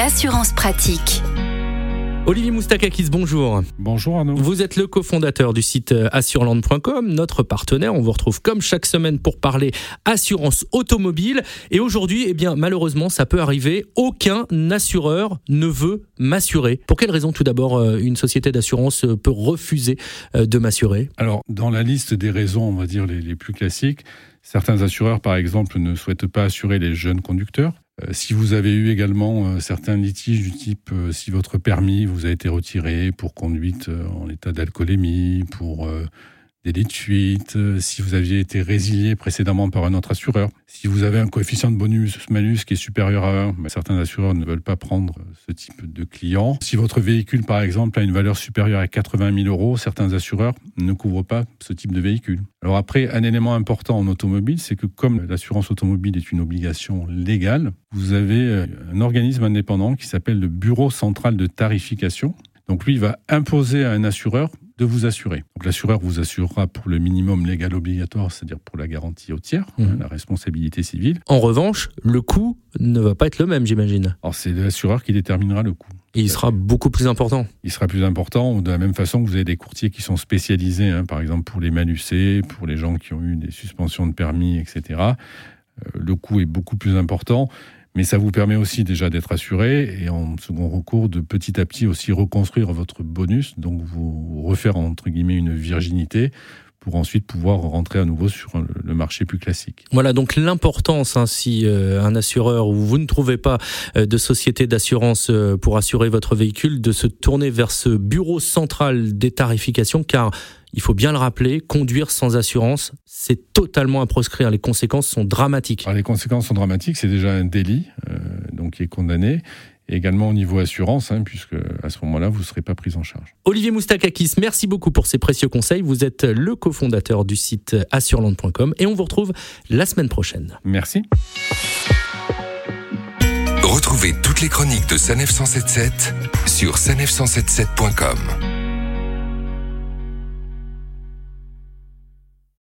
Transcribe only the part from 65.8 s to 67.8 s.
vous assurera pour le minimum légal